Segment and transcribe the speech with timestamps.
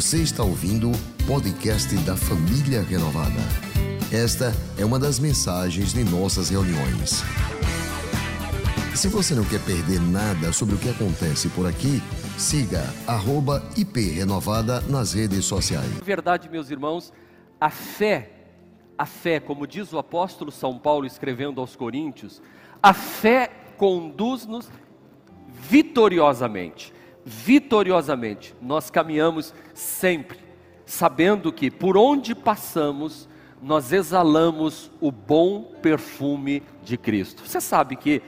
[0.00, 3.38] Você está ouvindo o podcast da Família Renovada.
[4.10, 7.22] Esta é uma das mensagens de nossas reuniões.
[8.96, 12.00] Se você não quer perder nada sobre o que acontece por aqui,
[12.38, 12.82] siga
[13.76, 15.90] @iprenovada nas redes sociais.
[16.02, 17.12] Verdade, meus irmãos,
[17.60, 18.30] a fé,
[18.96, 22.40] a fé, como diz o apóstolo São Paulo escrevendo aos Coríntios,
[22.82, 24.66] a fé conduz-nos
[25.68, 26.90] vitoriosamente.
[27.24, 28.54] Vitoriosamente.
[28.60, 30.50] Nós caminhamos sempre
[30.90, 33.28] sabendo que por onde passamos,
[33.62, 37.46] nós exalamos o bom perfume de Cristo.
[37.46, 38.20] Você sabe que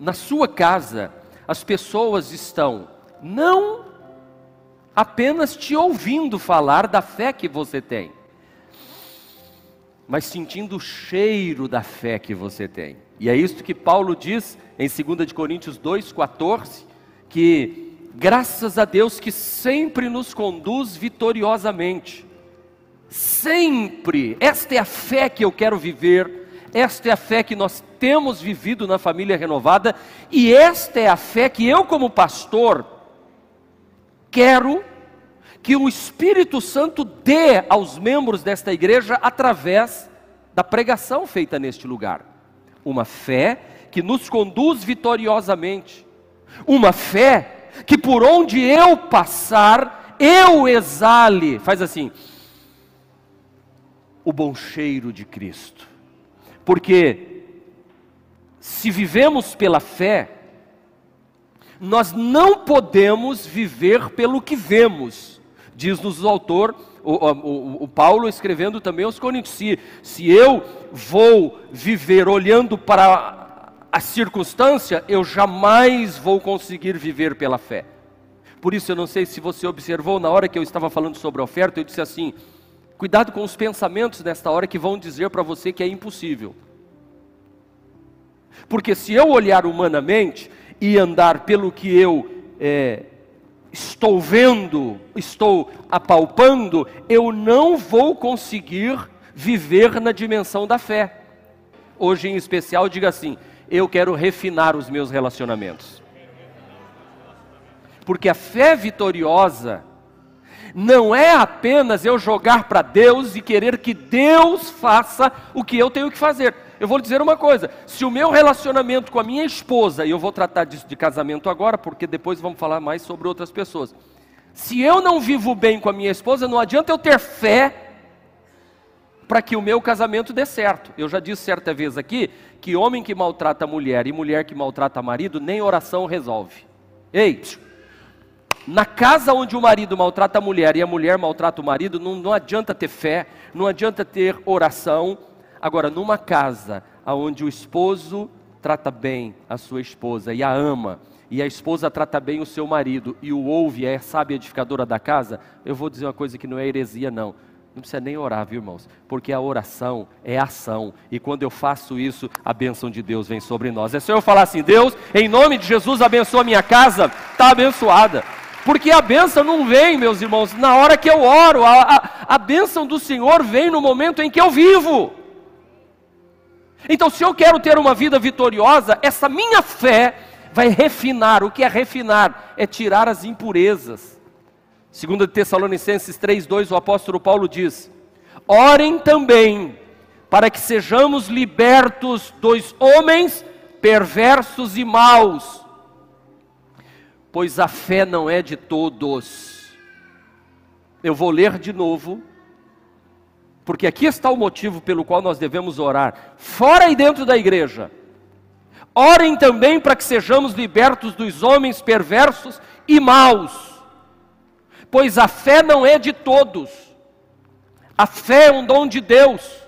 [0.00, 1.12] na sua casa
[1.46, 2.88] as pessoas estão
[3.22, 3.84] não
[4.94, 8.10] apenas te ouvindo falar da fé que você tem,
[10.08, 12.96] mas sentindo o cheiro da fé que você tem.
[13.20, 16.84] E é isso que Paulo diz em 2 Coríntios 2,14,
[17.28, 17.85] que
[18.16, 22.26] graças a Deus que sempre nos conduz vitoriosamente.
[23.08, 27.84] Sempre, esta é a fé que eu quero viver, esta é a fé que nós
[28.00, 29.94] temos vivido na família renovada,
[30.30, 32.84] e esta é a fé que eu, como pastor,
[34.30, 34.82] quero
[35.62, 40.10] que o Espírito Santo dê aos membros desta igreja através
[40.54, 42.24] da pregação feita neste lugar.
[42.84, 46.06] Uma fé que nos conduz vitoriosamente,
[46.66, 52.10] uma fé que por onde eu passar, eu exale, faz assim,
[54.24, 55.88] o bom cheiro de Cristo,
[56.64, 57.42] porque
[58.60, 60.30] se vivemos pela fé,
[61.80, 65.40] nós não podemos viver pelo que vemos,
[65.76, 66.74] diz-nos o autor
[67.06, 73.45] o, o, o, Paulo escrevendo também aos Coríntios: se, se eu vou viver olhando para
[73.90, 77.84] a circunstância, eu jamais vou conseguir viver pela fé.
[78.60, 81.40] Por isso, eu não sei se você observou, na hora que eu estava falando sobre
[81.40, 82.34] a oferta, eu disse assim:
[82.98, 86.54] cuidado com os pensamentos nesta hora que vão dizer para você que é impossível.
[88.68, 93.04] Porque se eu olhar humanamente e andar pelo que eu é,
[93.72, 98.98] estou vendo, estou apalpando, eu não vou conseguir
[99.34, 101.20] viver na dimensão da fé.
[101.98, 103.36] Hoje, em especial, diga assim:
[103.70, 106.02] eu quero refinar os meus relacionamentos.
[108.04, 109.82] Porque a fé vitoriosa
[110.74, 115.90] não é apenas eu jogar para Deus e querer que Deus faça o que eu
[115.90, 116.54] tenho que fazer.
[116.78, 120.10] Eu vou lhe dizer uma coisa: se o meu relacionamento com a minha esposa, e
[120.10, 123.94] eu vou tratar disso de casamento agora, porque depois vamos falar mais sobre outras pessoas.
[124.52, 127.85] Se eu não vivo bem com a minha esposa, não adianta eu ter fé
[129.26, 130.92] para que o meu casamento dê certo.
[130.96, 135.02] Eu já disse certa vez aqui que homem que maltrata mulher e mulher que maltrata
[135.02, 136.64] marido, nem oração resolve.
[137.12, 137.42] Ei,
[138.66, 142.16] na casa onde o marido maltrata a mulher e a mulher maltrata o marido, não,
[142.16, 145.18] não adianta ter fé, não adianta ter oração,
[145.60, 151.00] Agora, numa casa onde o esposo trata bem a sua esposa e a ama,
[151.30, 154.98] e a esposa trata bem o seu marido e o ouve, é sábia edificadora da
[154.98, 157.34] casa, eu vou dizer uma coisa que não é heresia, não.
[157.76, 158.88] Não precisa nem orar, viu, irmãos?
[159.06, 160.94] Porque a oração é ação.
[161.12, 163.94] E quando eu faço isso, a bênção de Deus vem sobre nós.
[163.94, 167.50] É só eu falar assim: Deus, em nome de Jesus, abençoa a minha casa, está
[167.50, 168.24] abençoada.
[168.64, 171.66] Porque a bênção não vem, meus irmãos, na hora que eu oro.
[171.66, 175.12] A, a, a bênção do Senhor vem no momento em que eu vivo.
[176.88, 180.14] Então, se eu quero ter uma vida vitoriosa, essa minha fé
[180.50, 181.44] vai refinar.
[181.44, 182.54] O que é refinar?
[182.56, 184.15] É tirar as impurezas.
[184.96, 187.92] Segundo Tessalonicenses 3:2, o apóstolo Paulo diz:
[188.48, 189.78] Orem também
[190.30, 193.44] para que sejamos libertos dos homens
[193.78, 195.62] perversos e maus,
[197.30, 199.76] pois a fé não é de todos.
[201.04, 202.22] Eu vou ler de novo
[203.66, 207.90] porque aqui está o motivo pelo qual nós devemos orar, fora e dentro da igreja.
[208.94, 213.75] Orem também para que sejamos libertos dos homens perversos e maus,
[214.90, 216.70] pois a fé não é de todos,
[217.96, 219.66] a fé é um dom de Deus.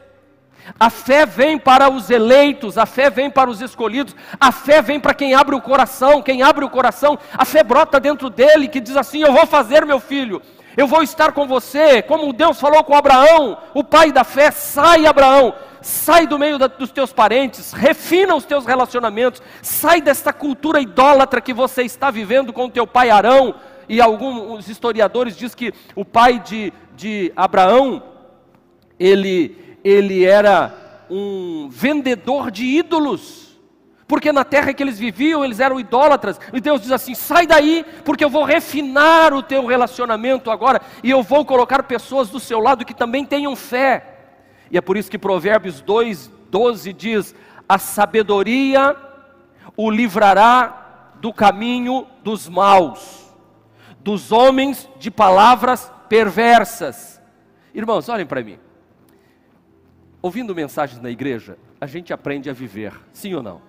[0.79, 5.01] A fé vem para os eleitos, a fé vem para os escolhidos, a fé vem
[5.01, 6.21] para quem abre o coração.
[6.21, 9.87] Quem abre o coração, a fé brota dentro dele que diz assim: Eu vou fazer,
[9.87, 10.43] meu filho,
[10.77, 15.07] eu vou estar com você, como Deus falou com Abraão, o pai da fé, sai
[15.07, 20.81] Abraão, sai do meio da, dos teus parentes, refina os teus relacionamentos, sai desta cultura
[20.81, 23.57] idólatra que você está vivendo com o teu pai Arão,
[23.89, 28.03] e alguns historiadores dizem que o pai de, de Abraão,
[28.99, 33.57] ele, ele era um vendedor de ídolos,
[34.07, 36.41] Porque na terra que eles viviam, eles eram idólatras.
[36.53, 40.81] E Deus diz assim: sai daí, porque eu vou refinar o teu relacionamento agora.
[41.03, 44.15] E eu vou colocar pessoas do seu lado que também tenham fé.
[44.71, 47.35] E é por isso que Provérbios 2, 12 diz:
[47.69, 48.97] a sabedoria
[49.77, 53.18] o livrará do caminho dos maus,
[54.09, 57.21] dos homens de palavras perversas.
[57.75, 58.59] Irmãos, olhem para mim.
[60.23, 63.61] Ouvindo mensagens na igreja, a gente aprende a viver, sim ou não?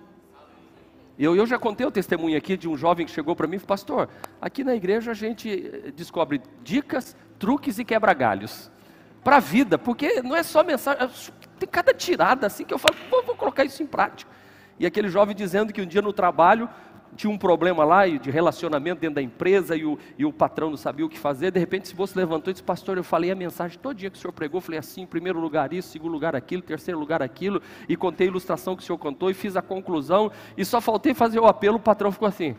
[1.18, 3.58] Eu, eu já contei o testemunho aqui de um jovem que chegou para mim e
[3.58, 4.08] falou, pastor,
[4.40, 8.70] aqui na igreja a gente eh, descobre dicas, truques e quebra-galhos
[9.22, 11.10] para a vida, porque não é só mensagem, é
[11.58, 14.32] tem cada tirada assim que eu falo, vou, vou colocar isso em prática.
[14.78, 16.66] E aquele jovem dizendo que um dia no trabalho
[17.16, 20.76] tinha um problema lá de relacionamento dentro da empresa e o, e o patrão não
[20.76, 21.50] sabia o que fazer.
[21.50, 24.16] De repente, se você levantou e disse, pastor, eu falei a mensagem todo dia que
[24.16, 24.60] o senhor pregou.
[24.60, 27.60] Falei assim: primeiro lugar isso, segundo lugar aquilo, terceiro lugar aquilo.
[27.88, 30.30] E contei a ilustração que o senhor contou e fiz a conclusão.
[30.56, 31.76] E só faltei fazer o apelo.
[31.76, 32.56] O patrão ficou assim: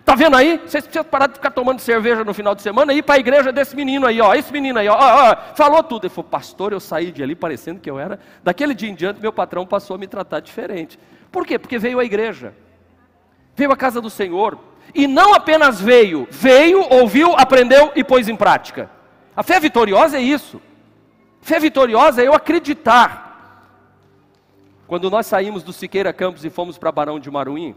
[0.00, 0.58] Está vendo aí?
[0.58, 3.18] Vocês precisam parar de ficar tomando cerveja no final de semana e ir para a
[3.18, 4.34] igreja desse menino aí, ó.
[4.34, 5.36] Esse menino aí, ó, ó, ó.
[5.54, 6.04] Falou tudo.
[6.04, 8.18] Ele falou, pastor, eu saí de ali parecendo que eu era.
[8.42, 10.98] Daquele dia em diante, meu patrão passou a me tratar diferente.
[11.30, 11.58] Por quê?
[11.58, 12.54] Porque veio a igreja
[13.58, 14.56] veio à casa do Senhor,
[14.94, 18.88] e não apenas veio, veio, ouviu, aprendeu e pôs em prática.
[19.34, 20.62] A fé vitoriosa é isso.
[21.40, 23.26] Fé vitoriosa é eu acreditar.
[24.86, 27.74] Quando nós saímos do Siqueira Campos e fomos para Barão de Maruim,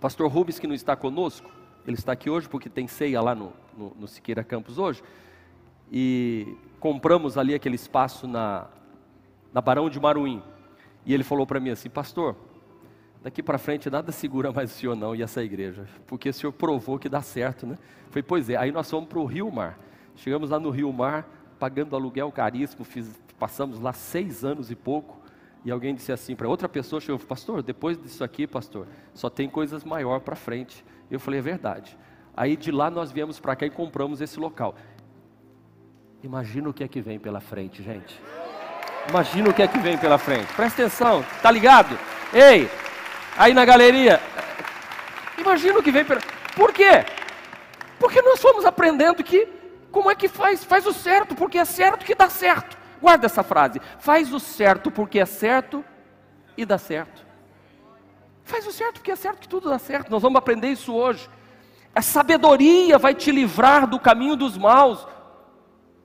[0.00, 1.48] pastor Rubens, que não está conosco,
[1.86, 5.00] ele está aqui hoje porque tem ceia lá no, no, no Siqueira Campos hoje,
[5.92, 8.66] e compramos ali aquele espaço na,
[9.54, 10.42] na Barão de Maruim.
[11.06, 12.34] E ele falou para mim assim, pastor,
[13.22, 16.52] daqui para frente nada segura mais o senhor não e essa igreja, porque o senhor
[16.52, 17.76] provou que dá certo, né?
[18.10, 19.78] Foi, pois é, aí nós fomos para o Rio Mar,
[20.16, 21.28] chegamos lá no Rio Mar,
[21.58, 25.18] pagando aluguel caríssimo, fiz, passamos lá seis anos e pouco,
[25.64, 29.48] e alguém disse assim para outra pessoa, chegou, pastor, depois disso aqui, pastor, só tem
[29.48, 30.84] coisas maior para frente.
[31.10, 31.98] Eu falei, é verdade.
[32.36, 34.76] Aí de lá nós viemos para cá e compramos esse local.
[36.22, 38.20] Imagina o que é que vem pela frente, gente.
[39.08, 40.52] Imagina o que é que vem pela frente.
[40.54, 41.98] Presta atenção, tá ligado?
[42.32, 42.68] Ei,
[43.38, 44.20] aí na galeria.
[45.38, 46.20] Imagina o que vem pela.
[46.56, 47.06] Por quê?
[47.98, 49.48] Porque nós fomos aprendendo que
[49.90, 50.64] como é que faz?
[50.64, 52.76] Faz o certo, porque é certo que dá certo.
[53.00, 53.80] Guarda essa frase.
[53.98, 55.84] Faz o certo porque é certo
[56.56, 57.24] e dá certo.
[58.44, 60.10] Faz o certo porque é certo que tudo dá certo.
[60.10, 61.28] Nós vamos aprender isso hoje.
[61.94, 65.06] A sabedoria vai te livrar do caminho dos maus.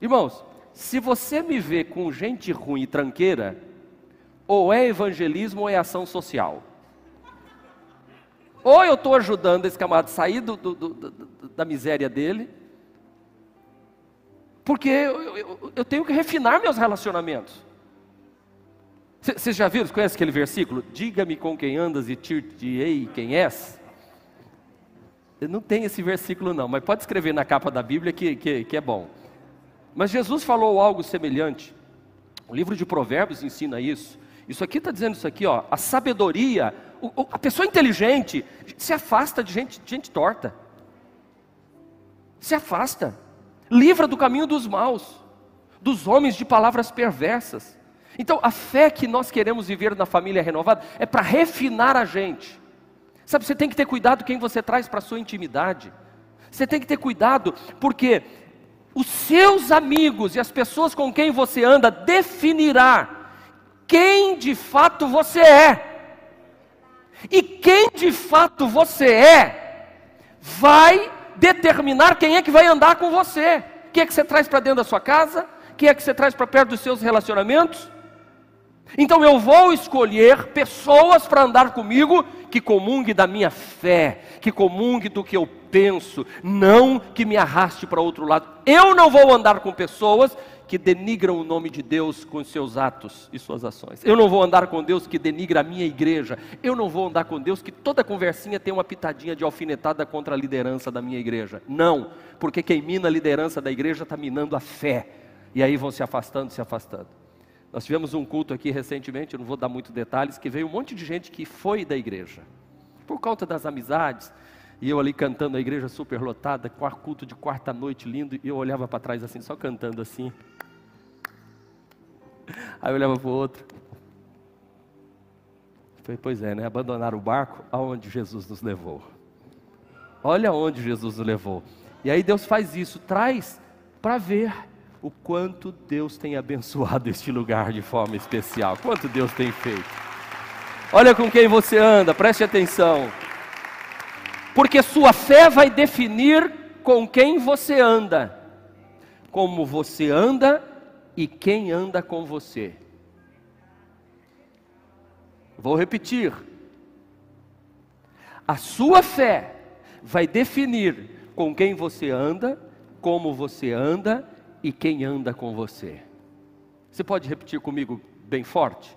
[0.00, 3.56] Irmãos, se você me vê com gente ruim e tranqueira,
[4.46, 6.62] ou é evangelismo ou é ação social.
[8.64, 12.48] Ou eu estou ajudando esse camarada a sair do, do, do, da miséria dele,
[14.64, 17.62] porque eu, eu, eu, tenho que refinar meus relacionamentos.
[19.20, 20.82] Vocês já viram, conhece aquele versículo?
[20.92, 23.78] Diga-me com quem andas e dir-te-ei quem és.
[25.40, 28.76] Não tem esse versículo não, mas pode escrever na capa da Bíblia que, que, que
[28.76, 29.08] é bom.
[29.94, 31.74] Mas Jesus falou algo semelhante.
[32.48, 34.18] O livro de Provérbios ensina isso.
[34.48, 35.64] Isso aqui está dizendo isso aqui, ó.
[35.70, 36.74] A sabedoria
[37.30, 38.44] a pessoa inteligente
[38.76, 40.54] se afasta de gente, gente torta.
[42.40, 43.18] Se afasta.
[43.70, 45.20] Livra do caminho dos maus,
[45.80, 47.78] dos homens de palavras perversas.
[48.18, 52.60] Então, a fé que nós queremos viver na família renovada é para refinar a gente.
[53.26, 55.92] Sabe, você tem que ter cuidado quem você traz para a sua intimidade.
[56.50, 58.22] Você tem que ter cuidado, porque
[58.94, 63.23] os seus amigos e as pessoas com quem você anda definirá
[63.86, 65.94] quem de fato você é.
[67.30, 69.88] E quem de fato você é,
[70.40, 73.64] vai determinar quem é que vai andar com você.
[73.92, 75.46] Quem é que você traz para dentro da sua casa?
[75.76, 77.90] Quem é que você traz para perto dos seus relacionamentos?
[78.96, 85.08] Então eu vou escolher pessoas para andar comigo que comungue da minha fé, que comungue
[85.08, 88.46] do que eu penso, não que me arraste para outro lado.
[88.64, 90.36] Eu não vou andar com pessoas
[90.66, 94.04] que denigram o nome de Deus com seus atos e suas ações.
[94.04, 96.38] Eu não vou andar com Deus que denigra a minha igreja.
[96.62, 100.34] Eu não vou andar com Deus que toda conversinha tem uma pitadinha de alfinetada contra
[100.34, 101.62] a liderança da minha igreja.
[101.68, 105.08] Não, porque quem mina a liderança da igreja está minando a fé.
[105.54, 107.08] E aí vão se afastando, se afastando.
[107.72, 110.70] Nós tivemos um culto aqui recentemente, eu não vou dar muitos detalhes, que veio um
[110.70, 112.42] monte de gente que foi da igreja.
[113.04, 114.32] Por conta das amizades,
[114.80, 118.56] e eu ali cantando a igreja super lotada, culto de quarta noite lindo, e eu
[118.56, 120.32] olhava para trás assim, só cantando assim.
[122.80, 123.64] Aí eu olhava para o outro.
[126.02, 126.66] Falei, pois é, né?
[126.66, 129.02] Abandonar o barco aonde Jesus nos levou.
[130.22, 131.62] Olha onde Jesus nos levou.
[132.04, 133.60] E aí Deus faz isso, traz
[134.02, 134.52] para ver
[135.00, 138.76] o quanto Deus tem abençoado este lugar de forma especial.
[138.82, 139.84] Quanto Deus tem feito.
[140.92, 143.10] Olha com quem você anda, preste atenção.
[144.54, 148.38] Porque sua fé vai definir com quem você anda,
[149.30, 150.62] como você anda
[151.16, 152.74] e quem anda com você.
[155.56, 156.32] Vou repetir.
[158.46, 159.56] A sua fé
[160.02, 162.58] vai definir com quem você anda,
[163.00, 164.28] como você anda
[164.62, 166.02] e quem anda com você.
[166.90, 168.96] Você pode repetir comigo bem forte?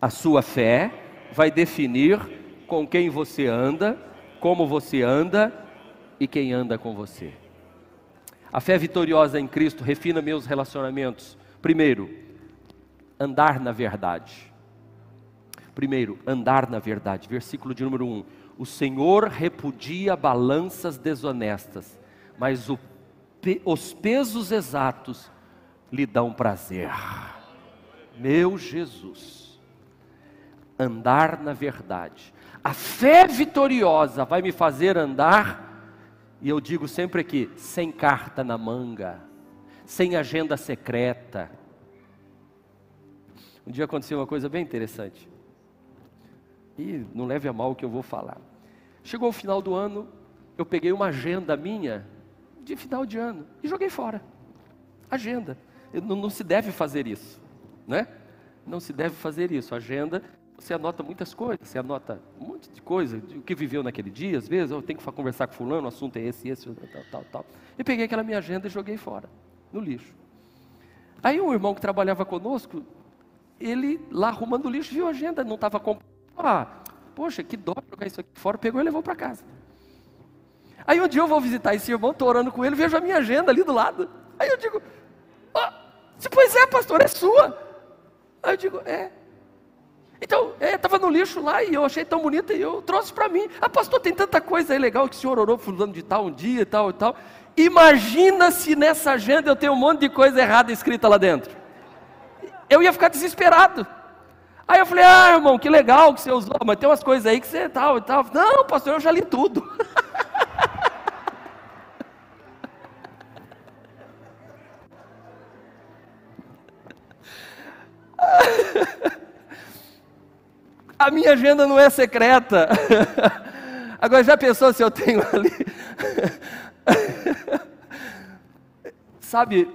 [0.00, 0.92] A sua fé
[1.32, 2.20] vai definir
[2.66, 3.98] com quem você anda,
[4.40, 5.52] como você anda
[6.18, 7.32] e quem anda com você.
[8.56, 11.36] A fé vitoriosa em Cristo refina meus relacionamentos.
[11.60, 12.08] Primeiro,
[13.20, 14.50] andar na verdade.
[15.74, 17.28] Primeiro, andar na verdade.
[17.28, 18.24] Versículo de número 1.
[18.56, 22.00] O Senhor repudia balanças desonestas,
[22.38, 22.78] mas o,
[23.62, 25.30] os pesos exatos
[25.92, 26.88] lhe dão prazer.
[28.16, 29.60] Meu Jesus.
[30.78, 32.32] Andar na verdade.
[32.64, 35.65] A fé vitoriosa vai me fazer andar,
[36.40, 39.20] e eu digo sempre aqui, sem carta na manga,
[39.84, 41.50] sem agenda secreta.
[43.66, 45.28] Um dia aconteceu uma coisa bem interessante.
[46.78, 48.38] E não leve a mal o que eu vou falar.
[49.02, 50.08] Chegou o final do ano,
[50.58, 52.06] eu peguei uma agenda minha
[52.62, 54.22] de final de ano e joguei fora.
[55.10, 55.56] Agenda.
[55.92, 57.40] Não, não, se deve fazer isso,
[57.86, 58.08] né?
[58.66, 59.74] Não se deve fazer isso.
[59.74, 60.22] Agenda,
[60.58, 64.38] você anota muitas coisas, você anota um monte de coisa, o que viveu naquele dia,
[64.38, 67.24] às vezes, eu tenho que conversar com fulano, o assunto é esse, esse, tal, tal,
[67.30, 67.46] tal.
[67.78, 69.28] E peguei aquela minha agenda e joguei fora,
[69.72, 70.14] no lixo.
[71.22, 72.82] Aí um irmão que trabalhava conosco,
[73.60, 76.66] ele lá arrumando o lixo, viu a agenda, não estava comprando ah,
[77.14, 78.58] poxa, que dó jogar isso aqui fora.
[78.58, 79.42] Pegou e levou para casa.
[80.86, 83.16] Aí um dia eu vou visitar esse irmão, estou orando com ele, vejo a minha
[83.16, 84.08] agenda ali do lado.
[84.38, 84.80] Aí eu digo,
[85.54, 85.72] ah,
[86.30, 87.58] pois é, pastor, é sua.
[88.42, 89.10] Aí eu digo, é.
[90.20, 93.28] Então, estava é, no lixo lá e eu achei tão bonita e eu trouxe para
[93.28, 93.48] mim.
[93.60, 96.32] Ah, pastor, tem tanta coisa aí legal que o senhor orou fulano de tal um
[96.32, 97.16] dia e tal e tal.
[97.56, 101.54] Imagina se nessa agenda eu tenho um monte de coisa errada escrita lá dentro.
[102.68, 103.86] Eu ia ficar desesperado.
[104.66, 107.40] Aí eu falei, ah, irmão, que legal que você usou, mas tem umas coisas aí
[107.40, 108.26] que você tal e tal.
[108.32, 109.62] Não, pastor, eu já li tudo.
[120.98, 122.68] A minha agenda não é secreta.
[124.00, 125.50] Agora já pensou se eu tenho ali?
[129.20, 129.68] Sabe,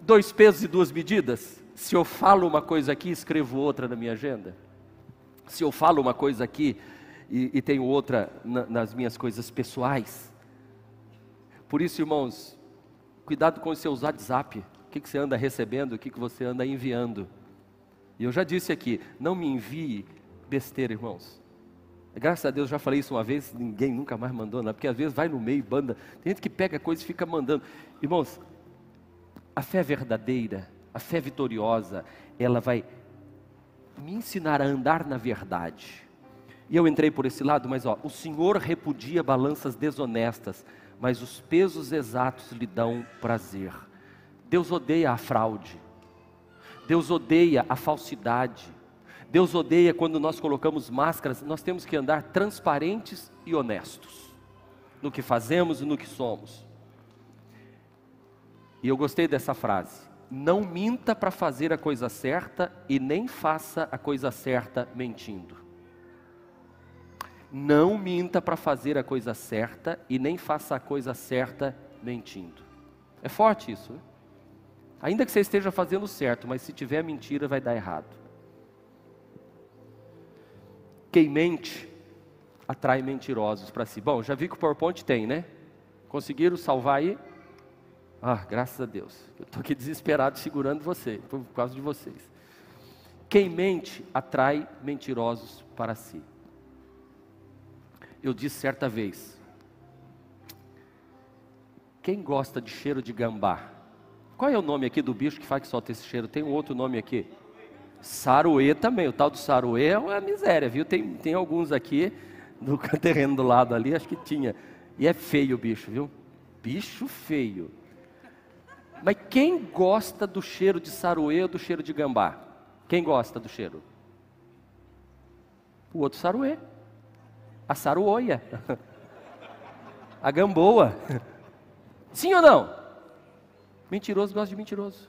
[0.00, 1.62] dois pesos e duas medidas?
[1.74, 4.56] Se eu falo uma coisa aqui, escrevo outra na minha agenda.
[5.46, 6.76] Se eu falo uma coisa aqui
[7.30, 10.32] e, e tenho outra na, nas minhas coisas pessoais.
[11.68, 12.58] Por isso, irmãos,
[13.24, 14.58] cuidado com os seus WhatsApp.
[14.86, 17.28] O que, que você anda recebendo, o que, que você anda enviando.
[18.18, 20.04] E eu já disse aqui, não me envie
[20.48, 21.40] besteira, irmãos.
[22.14, 24.96] Graças a Deus, já falei isso uma vez, ninguém nunca mais mandou, não, porque às
[24.96, 25.96] vezes vai no meio, banda.
[26.22, 27.62] Tem gente que pega coisa e fica mandando.
[28.02, 28.40] Irmãos,
[29.54, 32.04] a fé verdadeira a fé vitoriosa,
[32.38, 32.84] ela vai
[33.96, 36.02] me ensinar a andar na verdade.
[36.68, 40.66] E eu entrei por esse lado, mas ó, o Senhor repudia balanças desonestas,
[41.00, 43.72] mas os pesos exatos lhe dão prazer.
[44.50, 45.80] Deus odeia a fraude.
[46.86, 48.66] Deus odeia a falsidade.
[49.30, 54.34] Deus odeia quando nós colocamos máscaras, nós temos que andar transparentes e honestos
[55.02, 56.66] no que fazemos e no que somos.
[58.82, 63.88] E eu gostei dessa frase não minta para fazer a coisa certa e nem faça
[63.90, 65.56] a coisa certa mentindo.
[67.50, 72.62] Não minta para fazer a coisa certa e nem faça a coisa certa mentindo.
[73.22, 73.92] É forte isso.
[73.92, 73.98] Né?
[75.00, 78.14] Ainda que você esteja fazendo certo, mas se tiver mentira, vai dar errado.
[81.10, 81.88] Quem mente
[82.66, 84.00] atrai mentirosos para si.
[84.00, 85.44] Bom, já vi que o PowerPoint tem, né?
[86.08, 87.18] Conseguiram salvar aí?
[88.20, 89.18] Ah, graças a Deus.
[89.38, 92.30] Eu estou aqui desesperado segurando você, por causa de vocês.
[93.28, 96.20] Quem mente atrai mentirosos para si.
[98.22, 99.38] Eu disse certa vez:
[102.02, 103.70] quem gosta de cheiro de gambá?
[104.36, 106.28] Qual é o nome aqui do bicho que faz que solta esse cheiro?
[106.28, 107.26] Tem um outro nome aqui?
[108.00, 109.08] Saruê também.
[109.08, 110.84] O tal do saruê é uma miséria, viu?
[110.84, 112.12] Tem, tem alguns aqui
[112.60, 114.54] no terreno do lado ali, acho que tinha.
[114.98, 116.10] E é feio o bicho, viu?
[116.62, 117.70] Bicho feio.
[119.02, 122.38] Mas quem gosta do cheiro de saruê ou do cheiro de gambá?
[122.88, 123.82] Quem gosta do cheiro?
[125.92, 126.58] O outro saruê.
[127.68, 128.42] A saruoia.
[130.20, 130.96] A gamboa.
[132.12, 132.74] Sim ou não?
[133.90, 135.08] Mentiroso gosta de mentiroso.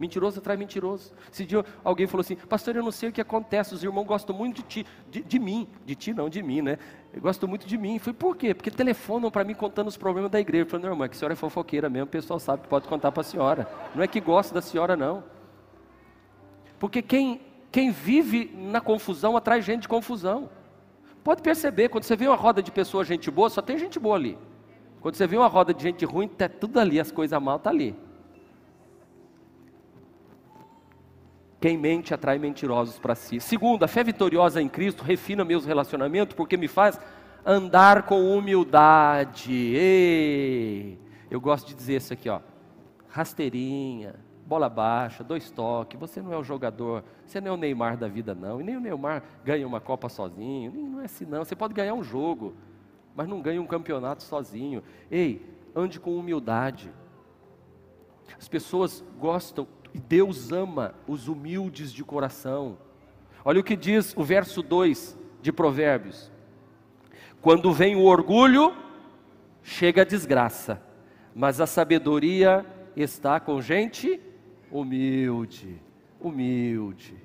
[0.00, 1.12] Mentiroso atrai mentiroso.
[1.30, 4.34] Esse dia alguém falou assim, pastor, eu não sei o que acontece, os irmãos gostam
[4.34, 6.78] muito de ti, de, de mim, de ti não, de mim, né?
[7.12, 7.98] Eu gosto muito de mim.
[7.98, 8.54] Falei, por quê?
[8.54, 10.64] Porque telefonam para mim contando os problemas da igreja.
[10.64, 12.88] Eu falei, não, irmã, que a senhora é fofoqueira mesmo, o pessoal sabe que pode
[12.88, 13.70] contar para a senhora.
[13.94, 15.22] Não é que gosta da senhora, não.
[16.78, 20.48] Porque quem, quem vive na confusão atrai gente de confusão.
[21.22, 24.16] Pode perceber, quando você vê uma roda de pessoas, gente boa, só tem gente boa
[24.16, 24.38] ali.
[25.02, 27.68] Quando você vê uma roda de gente ruim, tá tudo ali, as coisas mal tá
[27.68, 27.94] ali.
[31.60, 33.38] Quem mente atrai mentirosos para si.
[33.38, 36.98] Segundo, a fé vitoriosa em Cristo refina meus relacionamentos porque me faz
[37.44, 39.52] andar com humildade.
[39.52, 40.98] Ei,
[41.30, 42.40] eu gosto de dizer isso aqui, ó.
[43.08, 44.14] Rasteirinha,
[44.46, 46.00] bola baixa, dois toques.
[46.00, 48.58] Você não é o jogador, você não é o Neymar da vida, não.
[48.58, 50.72] E nem o Neymar ganha uma Copa sozinho.
[50.72, 51.44] Não é assim, não.
[51.44, 52.54] Você pode ganhar um jogo,
[53.14, 54.82] mas não ganha um campeonato sozinho.
[55.10, 55.44] Ei,
[55.76, 56.90] ande com humildade.
[58.38, 62.78] As pessoas gostam e Deus ama os humildes de coração.
[63.44, 66.30] Olha o que diz o verso 2 de Provérbios:
[67.40, 68.74] Quando vem o orgulho,
[69.62, 70.82] chega a desgraça,
[71.34, 72.64] mas a sabedoria
[72.96, 74.20] está com gente
[74.70, 75.80] humilde.
[76.20, 77.16] Humilde.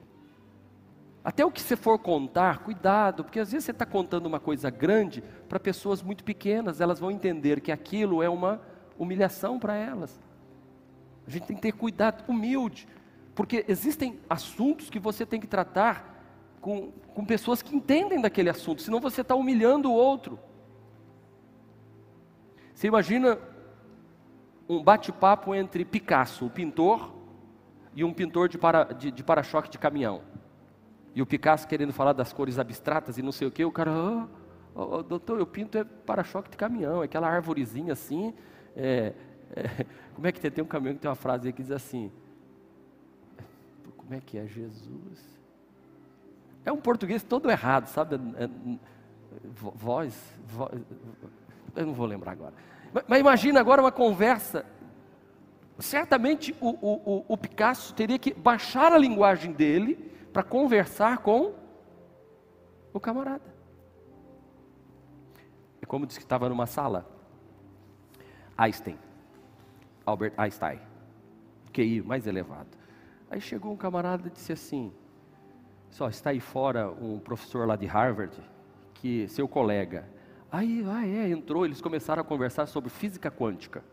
[1.24, 4.70] Até o que você for contar, cuidado, porque às vezes você está contando uma coisa
[4.70, 8.62] grande para pessoas muito pequenas, elas vão entender que aquilo é uma
[8.98, 10.20] humilhação para elas.
[11.28, 12.88] A gente tem que ter cuidado, humilde,
[13.34, 16.14] porque existem assuntos que você tem que tratar
[16.62, 20.40] com, com pessoas que entendem daquele assunto, senão você está humilhando o outro.
[22.74, 23.38] Você imagina
[24.68, 27.14] um bate-papo entre Picasso, o pintor,
[27.96, 30.22] e um pintor de para-choque de, de, para de caminhão.
[31.16, 33.92] E o Picasso querendo falar das cores abstratas e não sei o que, o cara,
[34.76, 38.34] oh, oh, doutor, eu pinto é para-choque de caminhão, é aquela árvorezinha assim,
[38.76, 39.14] é,
[39.56, 41.72] é, como é que tem, tem um caminhão que tem uma frase aí que diz
[41.72, 42.12] assim:
[43.98, 45.36] Como é que é Jesus?
[46.66, 48.16] É um português todo errado, sabe?
[48.16, 48.50] É,
[49.54, 50.82] voz, voz,
[51.76, 52.54] eu não vou lembrar agora.
[52.94, 54.66] Mas, mas imagina agora uma conversa.
[55.78, 59.96] Certamente o, o, o Picasso teria que baixar a linguagem dele
[60.32, 61.54] para conversar com
[62.94, 63.54] o camarada.
[65.82, 67.06] É como disse que estava numa sala.
[68.58, 68.98] Einstein.
[70.06, 70.80] Albert Einstein,
[71.74, 72.70] QI mais elevado.
[73.30, 74.94] Aí chegou um camarada e disse assim:
[75.90, 78.38] só está aí fora um professor lá de Harvard,
[78.94, 80.08] que seu colega.
[80.52, 83.84] Aí, ah, é, entrou, eles começaram a conversar sobre física quântica.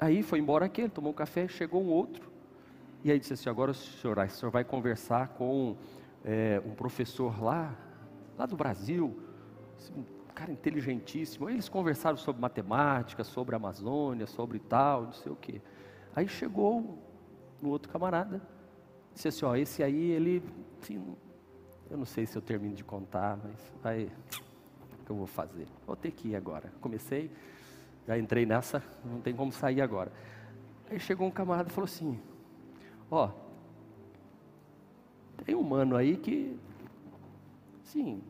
[0.00, 2.30] Aí foi embora aquele, tomou um café, chegou um outro.
[3.04, 5.76] E aí disse assim: agora o senhor, o senhor vai conversar com
[6.24, 7.74] é, um professor lá,
[8.36, 9.16] lá do Brasil,
[10.38, 11.48] cara inteligentíssimo.
[11.48, 15.60] Aí eles conversaram sobre matemática, sobre Amazônia, sobre tal, não sei o quê.
[16.14, 16.96] Aí chegou
[17.60, 18.40] um outro camarada,
[19.12, 20.40] disse assim, ó, esse aí, ele,
[20.80, 21.04] assim,
[21.90, 25.66] eu não sei se eu termino de contar, mas vai, o que eu vou fazer?
[25.84, 26.72] Vou ter que ir agora.
[26.80, 27.32] Comecei,
[28.06, 30.12] já entrei nessa, não tem como sair agora.
[30.88, 32.16] Aí chegou um camarada e falou assim,
[33.10, 33.30] ó,
[35.44, 36.56] tem um mano aí que,
[37.82, 38.22] sim,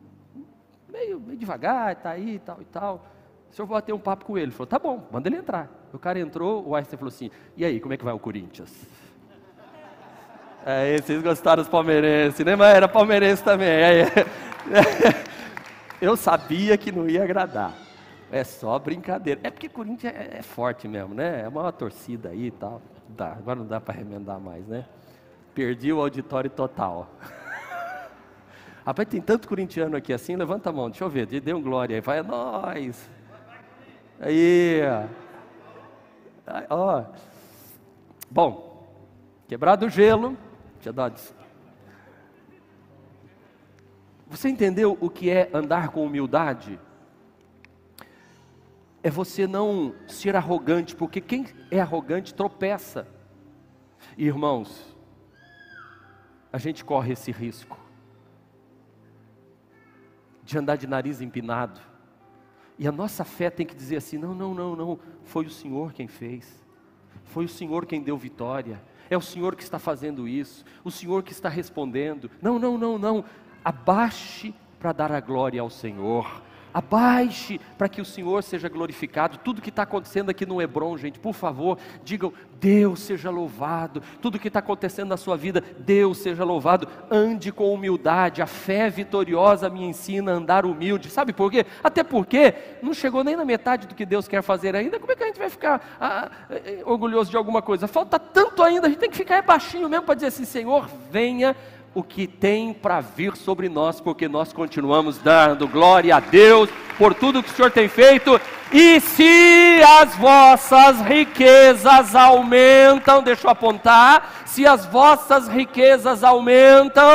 [0.91, 3.05] meio, meio devagar, está aí e tal e tal.
[3.49, 4.47] O senhor vai ter um papo com ele.
[4.47, 5.69] Ele falou, tá bom, manda ele entrar.
[5.93, 8.71] O cara entrou, o Einstein falou assim, e aí, como é que vai o Corinthians?
[10.65, 12.55] É, vocês gostaram dos palmeirenses, né?
[12.55, 13.69] Mas era palmeirense também.
[13.69, 14.07] É, é.
[16.01, 17.73] Eu sabia que não ia agradar.
[18.31, 19.39] É só brincadeira.
[19.43, 21.41] É porque Corinthians é, é forte mesmo, né?
[21.41, 22.81] É uma torcida aí e tal.
[23.07, 23.33] Dá.
[23.33, 24.85] Agora não dá para remendar mais, né?
[25.55, 27.09] Perdi o auditório total.
[28.89, 31.95] Rapaz, tem tanto corintiano aqui assim, levanta a mão, deixa eu ver, dê um glória
[31.95, 33.07] aí, vai, é nós.
[34.19, 34.81] Aí,
[36.71, 37.03] ó.
[38.31, 38.91] Bom,
[39.47, 40.35] quebrado o gelo,
[40.81, 41.21] tinha dado.
[44.25, 46.79] Você entendeu o que é andar com humildade?
[49.03, 53.07] É você não ser arrogante, porque quem é arrogante tropeça.
[54.17, 54.97] Irmãos,
[56.51, 57.87] a gente corre esse risco
[60.49, 61.79] de andar de nariz empinado.
[62.77, 65.93] E a nossa fé tem que dizer assim: não, não, não, não, foi o Senhor
[65.93, 66.65] quem fez,
[67.25, 68.81] foi o Senhor quem deu vitória,
[69.11, 72.31] é o Senhor que está fazendo isso, o Senhor que está respondendo.
[72.41, 73.23] Não, não, não, não,
[73.63, 76.41] abaixe para dar a glória ao Senhor,
[76.73, 79.37] Abaixe para que o Senhor seja glorificado.
[79.37, 84.01] Tudo que está acontecendo aqui no Hebron, gente, por favor, digam: Deus seja louvado.
[84.21, 86.87] Tudo que está acontecendo na sua vida, Deus seja louvado.
[87.09, 88.41] Ande com humildade.
[88.41, 91.09] A fé vitoriosa me ensina a andar humilde.
[91.09, 91.65] Sabe por quê?
[91.83, 94.99] Até porque não chegou nem na metade do que Deus quer fazer ainda.
[94.99, 97.87] Como é que a gente vai ficar ah, eh, orgulhoso de alguma coisa?
[97.87, 101.55] Falta tanto ainda, a gente tem que ficar baixinho mesmo para dizer assim: Senhor, venha
[101.93, 107.13] o que tem para vir sobre nós, porque nós continuamos dando glória a Deus por
[107.13, 108.39] tudo que o Senhor tem feito.
[108.71, 117.09] E se as vossas riquezas aumentam, deixa eu apontar, se as vossas riquezas aumentam,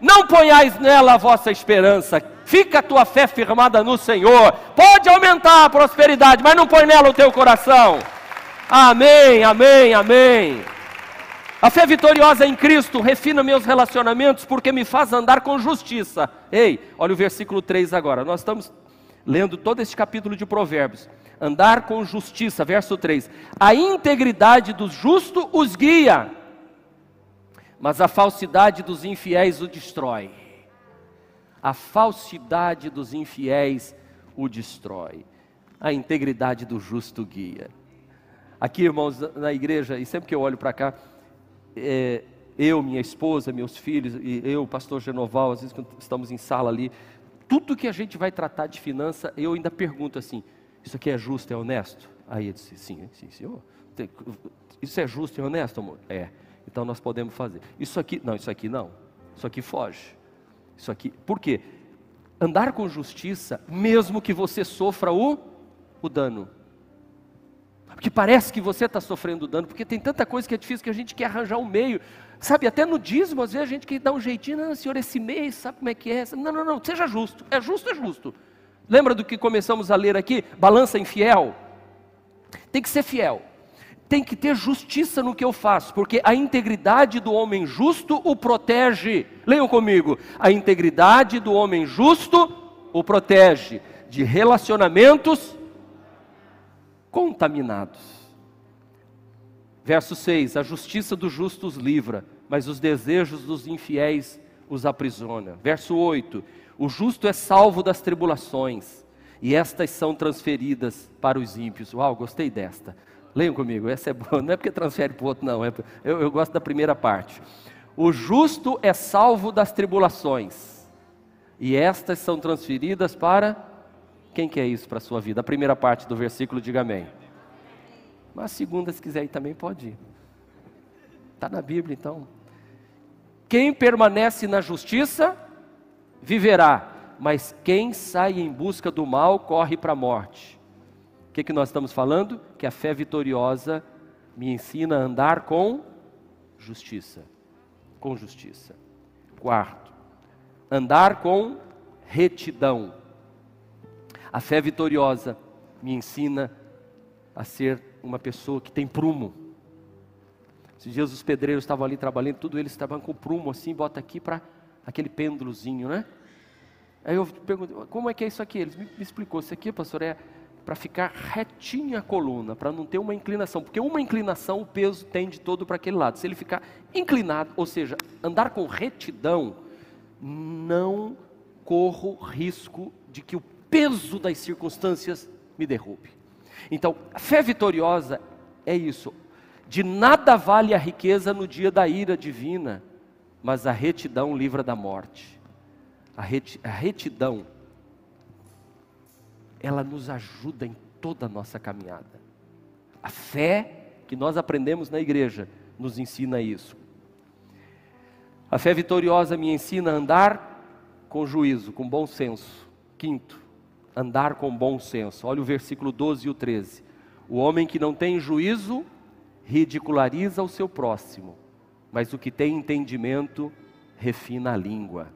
[0.00, 4.52] não ponhais nela a vossa esperança, fica a tua fé firmada no Senhor.
[4.76, 7.98] Pode aumentar a prosperidade, mas não põe nela o teu coração.
[8.70, 10.75] Amém, amém, amém.
[11.60, 16.28] A fé vitoriosa em Cristo refina meus relacionamentos porque me faz andar com justiça.
[16.52, 18.24] Ei, olha o versículo 3 agora.
[18.24, 18.70] Nós estamos
[19.24, 21.08] lendo todo este capítulo de Provérbios.
[21.40, 23.30] Andar com justiça, verso 3.
[23.58, 26.30] A integridade do justo os guia,
[27.80, 30.30] mas a falsidade dos infiéis o destrói.
[31.62, 33.94] A falsidade dos infiéis
[34.36, 35.24] o destrói.
[35.80, 37.70] A integridade do justo guia.
[38.60, 40.94] Aqui, irmãos, na igreja, e sempre que eu olho para cá,
[41.76, 42.24] é,
[42.58, 46.70] eu, minha esposa, meus filhos, e eu, pastor Genoval, às vezes quando estamos em sala
[46.70, 46.90] ali,
[47.46, 50.42] tudo que a gente vai tratar de finança, eu ainda pergunto assim:
[50.84, 52.08] isso aqui é justo, é honesto?
[52.28, 53.62] Aí ele disse: sim, sim, senhor.
[54.80, 55.98] Isso é justo e honesto, amor?
[56.08, 56.28] É.
[56.66, 57.60] Então nós podemos fazer.
[57.78, 58.90] Isso aqui, não, isso aqui não.
[59.36, 60.16] Isso aqui foge.
[60.76, 61.60] Isso aqui, por quê?
[62.40, 65.38] Andar com justiça, mesmo que você sofra o,
[66.02, 66.48] o dano.
[67.94, 70.90] Porque parece que você está sofrendo dano, porque tem tanta coisa que é difícil que
[70.90, 72.00] a gente quer arranjar um meio.
[72.38, 75.18] Sabe, até no dízimo, às vezes a gente quer dar um jeitinho, não, senhor, esse
[75.18, 76.24] mês, sabe como é que é?
[76.36, 77.44] Não, não, não, seja justo.
[77.50, 78.34] É justo, é justo.
[78.88, 80.44] Lembra do que começamos a ler aqui?
[80.58, 81.54] Balança infiel.
[82.70, 83.42] Tem que ser fiel.
[84.08, 88.36] Tem que ter justiça no que eu faço, porque a integridade do homem justo o
[88.36, 89.26] protege.
[89.44, 90.16] Leiam comigo.
[90.38, 92.52] A integridade do homem justo
[92.92, 95.56] o protege de relacionamentos
[97.16, 97.98] contaminados.
[99.82, 105.58] Verso 6: A justiça dos justos livra, mas os desejos dos infiéis os aprisiona.
[105.62, 106.44] Verso 8:
[106.76, 109.02] O justo é salvo das tribulações,
[109.40, 111.94] e estas são transferidas para os ímpios.
[111.94, 112.94] Uau, gostei desta.
[113.34, 115.72] Leiam comigo, essa é boa, não é porque transfere para o outro, não, é,
[116.04, 117.40] eu, eu gosto da primeira parte.
[117.96, 120.86] O justo é salvo das tribulações,
[121.58, 123.75] e estas são transferidas para
[124.36, 125.40] quem quer isso para a sua vida?
[125.40, 127.06] A primeira parte do versículo, diga amém.
[128.34, 129.98] Mas a segunda, se quiser ir também, pode ir.
[131.32, 132.28] Está na Bíblia, então.
[133.48, 135.34] Quem permanece na justiça,
[136.20, 137.16] viverá.
[137.18, 140.60] Mas quem sai em busca do mal, corre para a morte.
[141.30, 142.38] O que, que nós estamos falando?
[142.58, 143.82] Que a fé vitoriosa
[144.36, 145.80] me ensina a andar com
[146.58, 147.24] justiça.
[147.98, 148.76] Com justiça.
[149.40, 149.90] Quarto,
[150.70, 151.56] andar com
[152.04, 153.05] retidão.
[154.36, 155.34] A fé vitoriosa
[155.82, 156.52] me ensina
[157.34, 159.32] a ser uma pessoa que tem prumo.
[160.78, 164.20] Esses dias os pedreiros estavam ali trabalhando, tudo eles estavam com prumo assim, bota aqui
[164.20, 164.42] para
[164.84, 166.04] aquele pêndulozinho, né?
[167.02, 168.58] Aí eu pergunto, como é que é isso aqui?
[168.58, 170.18] Eles me, me explicou, isso aqui, pastor, é
[170.66, 175.06] para ficar retinha a coluna, para não ter uma inclinação, porque uma inclinação o peso
[175.06, 176.18] tende todo para aquele lado.
[176.18, 179.56] Se ele ficar inclinado, ou seja, andar com retidão,
[180.20, 181.16] não
[181.64, 183.42] corro risco de que o
[183.76, 186.08] peso das circunstâncias me derrube.
[186.70, 188.18] Então, a fé vitoriosa
[188.64, 189.12] é isso.
[189.68, 192.82] De nada vale a riqueza no dia da ira divina,
[193.42, 195.38] mas a retidão livra da morte.
[196.16, 197.46] A, reti a retidão,
[199.60, 202.18] ela nos ajuda em toda a nossa caminhada.
[203.02, 206.74] A fé que nós aprendemos na igreja nos ensina isso.
[208.50, 210.64] A fé vitoriosa me ensina a andar
[211.10, 212.66] com juízo, com bom senso.
[212.96, 213.44] Quinto,
[213.96, 215.26] andar com bom senso.
[215.26, 216.84] Olha o versículo 12 e o 13.
[217.28, 218.84] O homem que não tem juízo
[219.44, 221.36] ridiculariza o seu próximo,
[221.90, 223.50] mas o que tem entendimento
[223.96, 225.08] refina a língua.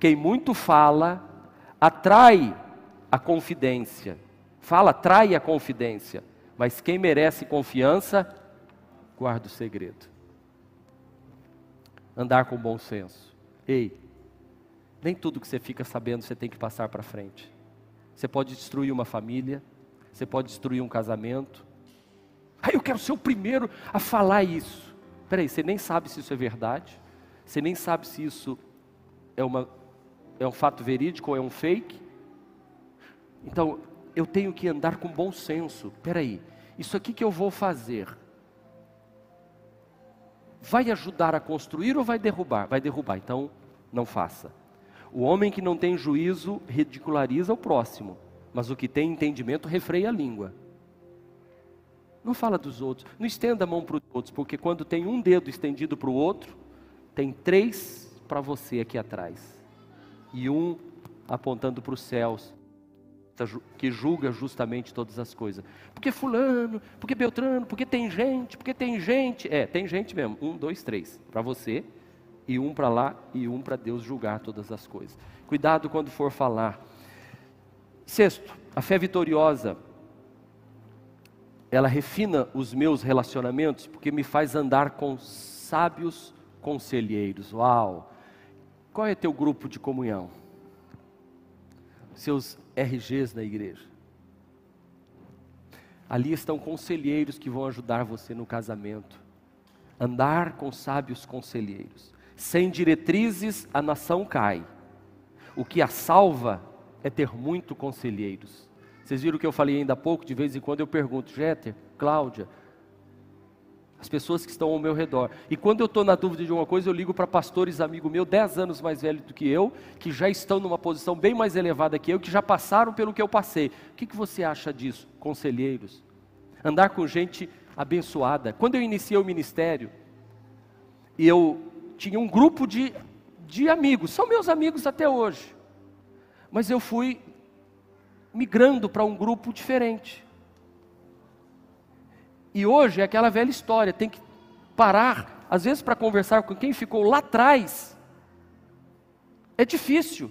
[0.00, 1.22] Quem muito fala
[1.80, 2.56] atrai
[3.12, 4.18] a confidência.
[4.60, 6.24] Fala atrai a confidência,
[6.56, 8.26] mas quem merece confiança
[9.16, 10.08] guarda o segredo.
[12.16, 13.34] Andar com bom senso.
[13.68, 13.96] Ei,
[15.02, 17.53] nem tudo que você fica sabendo você tem que passar para frente.
[18.14, 19.62] Você pode destruir uma família,
[20.12, 21.66] você pode destruir um casamento.
[22.62, 24.94] Ah, eu quero ser o primeiro a falar isso.
[25.28, 27.00] Peraí, você nem sabe se isso é verdade,
[27.44, 28.58] você nem sabe se isso
[29.36, 29.68] é uma
[30.38, 32.00] é um fato verídico ou é um fake.
[33.44, 33.80] Então,
[34.16, 35.92] eu tenho que andar com bom senso.
[36.02, 36.42] Peraí,
[36.78, 38.08] isso aqui que eu vou fazer
[40.60, 42.66] vai ajudar a construir ou vai derrubar?
[42.66, 43.50] Vai derrubar, então
[43.92, 44.50] não faça.
[45.14, 48.18] O homem que não tem juízo ridiculariza o próximo,
[48.52, 50.52] mas o que tem entendimento refreia a língua.
[52.24, 55.20] Não fala dos outros, não estenda a mão para os outros, porque quando tem um
[55.20, 56.56] dedo estendido para o outro,
[57.14, 59.56] tem três para você aqui atrás,
[60.32, 60.76] e um
[61.28, 62.52] apontando para os céus,
[63.78, 65.64] que julga justamente todas as coisas.
[65.94, 69.52] Porque fulano, porque Beltrano, porque tem gente, porque tem gente.
[69.52, 70.38] É, tem gente mesmo.
[70.40, 71.20] Um, dois, três.
[71.30, 71.84] Para você,
[72.46, 75.16] e um para lá, e um para Deus julgar todas as coisas.
[75.46, 76.80] Cuidado quando for falar.
[78.06, 79.76] Sexto, a fé vitoriosa.
[81.70, 87.52] Ela refina os meus relacionamentos, porque me faz andar com sábios conselheiros.
[87.52, 88.12] Uau!
[88.92, 90.30] Qual é teu grupo de comunhão?
[92.14, 93.88] Seus RGs na igreja.
[96.08, 99.20] Ali estão conselheiros que vão ajudar você no casamento.
[99.98, 102.13] Andar com sábios conselheiros.
[102.36, 104.64] Sem diretrizes, a nação cai.
[105.56, 106.62] O que a salva
[107.02, 108.68] é ter muito conselheiros.
[109.04, 110.24] Vocês viram o que eu falei ainda há pouco?
[110.24, 112.48] De vez em quando eu pergunto, Jéter, Cláudia,
[114.00, 115.30] as pessoas que estão ao meu redor.
[115.48, 118.26] E quando eu estou na dúvida de uma coisa, eu ligo para pastores amigos meus,
[118.26, 121.98] 10 anos mais velhos do que eu, que já estão numa posição bem mais elevada
[121.98, 123.68] que eu, que já passaram pelo que eu passei.
[123.68, 125.08] O que, que você acha disso?
[125.18, 126.02] Conselheiros.
[126.62, 128.52] Andar com gente abençoada.
[128.52, 129.90] Quando eu iniciei o ministério,
[131.18, 132.94] eu tinha um grupo de,
[133.46, 135.54] de amigos, são meus amigos até hoje.
[136.50, 137.20] Mas eu fui
[138.32, 140.24] migrando para um grupo diferente.
[142.52, 144.20] E hoje é aquela velha história, tem que
[144.76, 147.96] parar, às vezes para conversar com quem ficou lá atrás.
[149.56, 150.30] É difícil.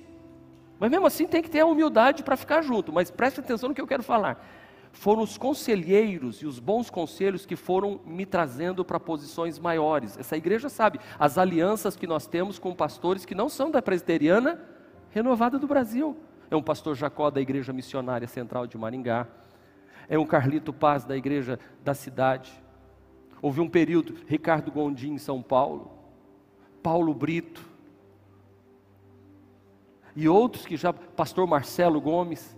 [0.79, 2.91] Mas mesmo assim tem que ter a humildade para ficar junto.
[2.91, 4.45] Mas preste atenção no que eu quero falar.
[4.93, 10.17] Foram os conselheiros e os bons conselhos que foram me trazendo para posições maiores.
[10.17, 14.61] Essa igreja sabe as alianças que nós temos com pastores que não são da presbiteriana
[15.09, 16.15] renovada do Brasil.
[16.49, 19.27] É um pastor Jacó da Igreja Missionária Central de Maringá
[20.07, 22.51] é um Carlito Paz da igreja da cidade.
[23.41, 25.91] Houve um período, Ricardo Gondim em São Paulo,
[26.81, 27.63] Paulo Brito,
[30.15, 32.55] e outros que já, pastor Marcelo Gomes,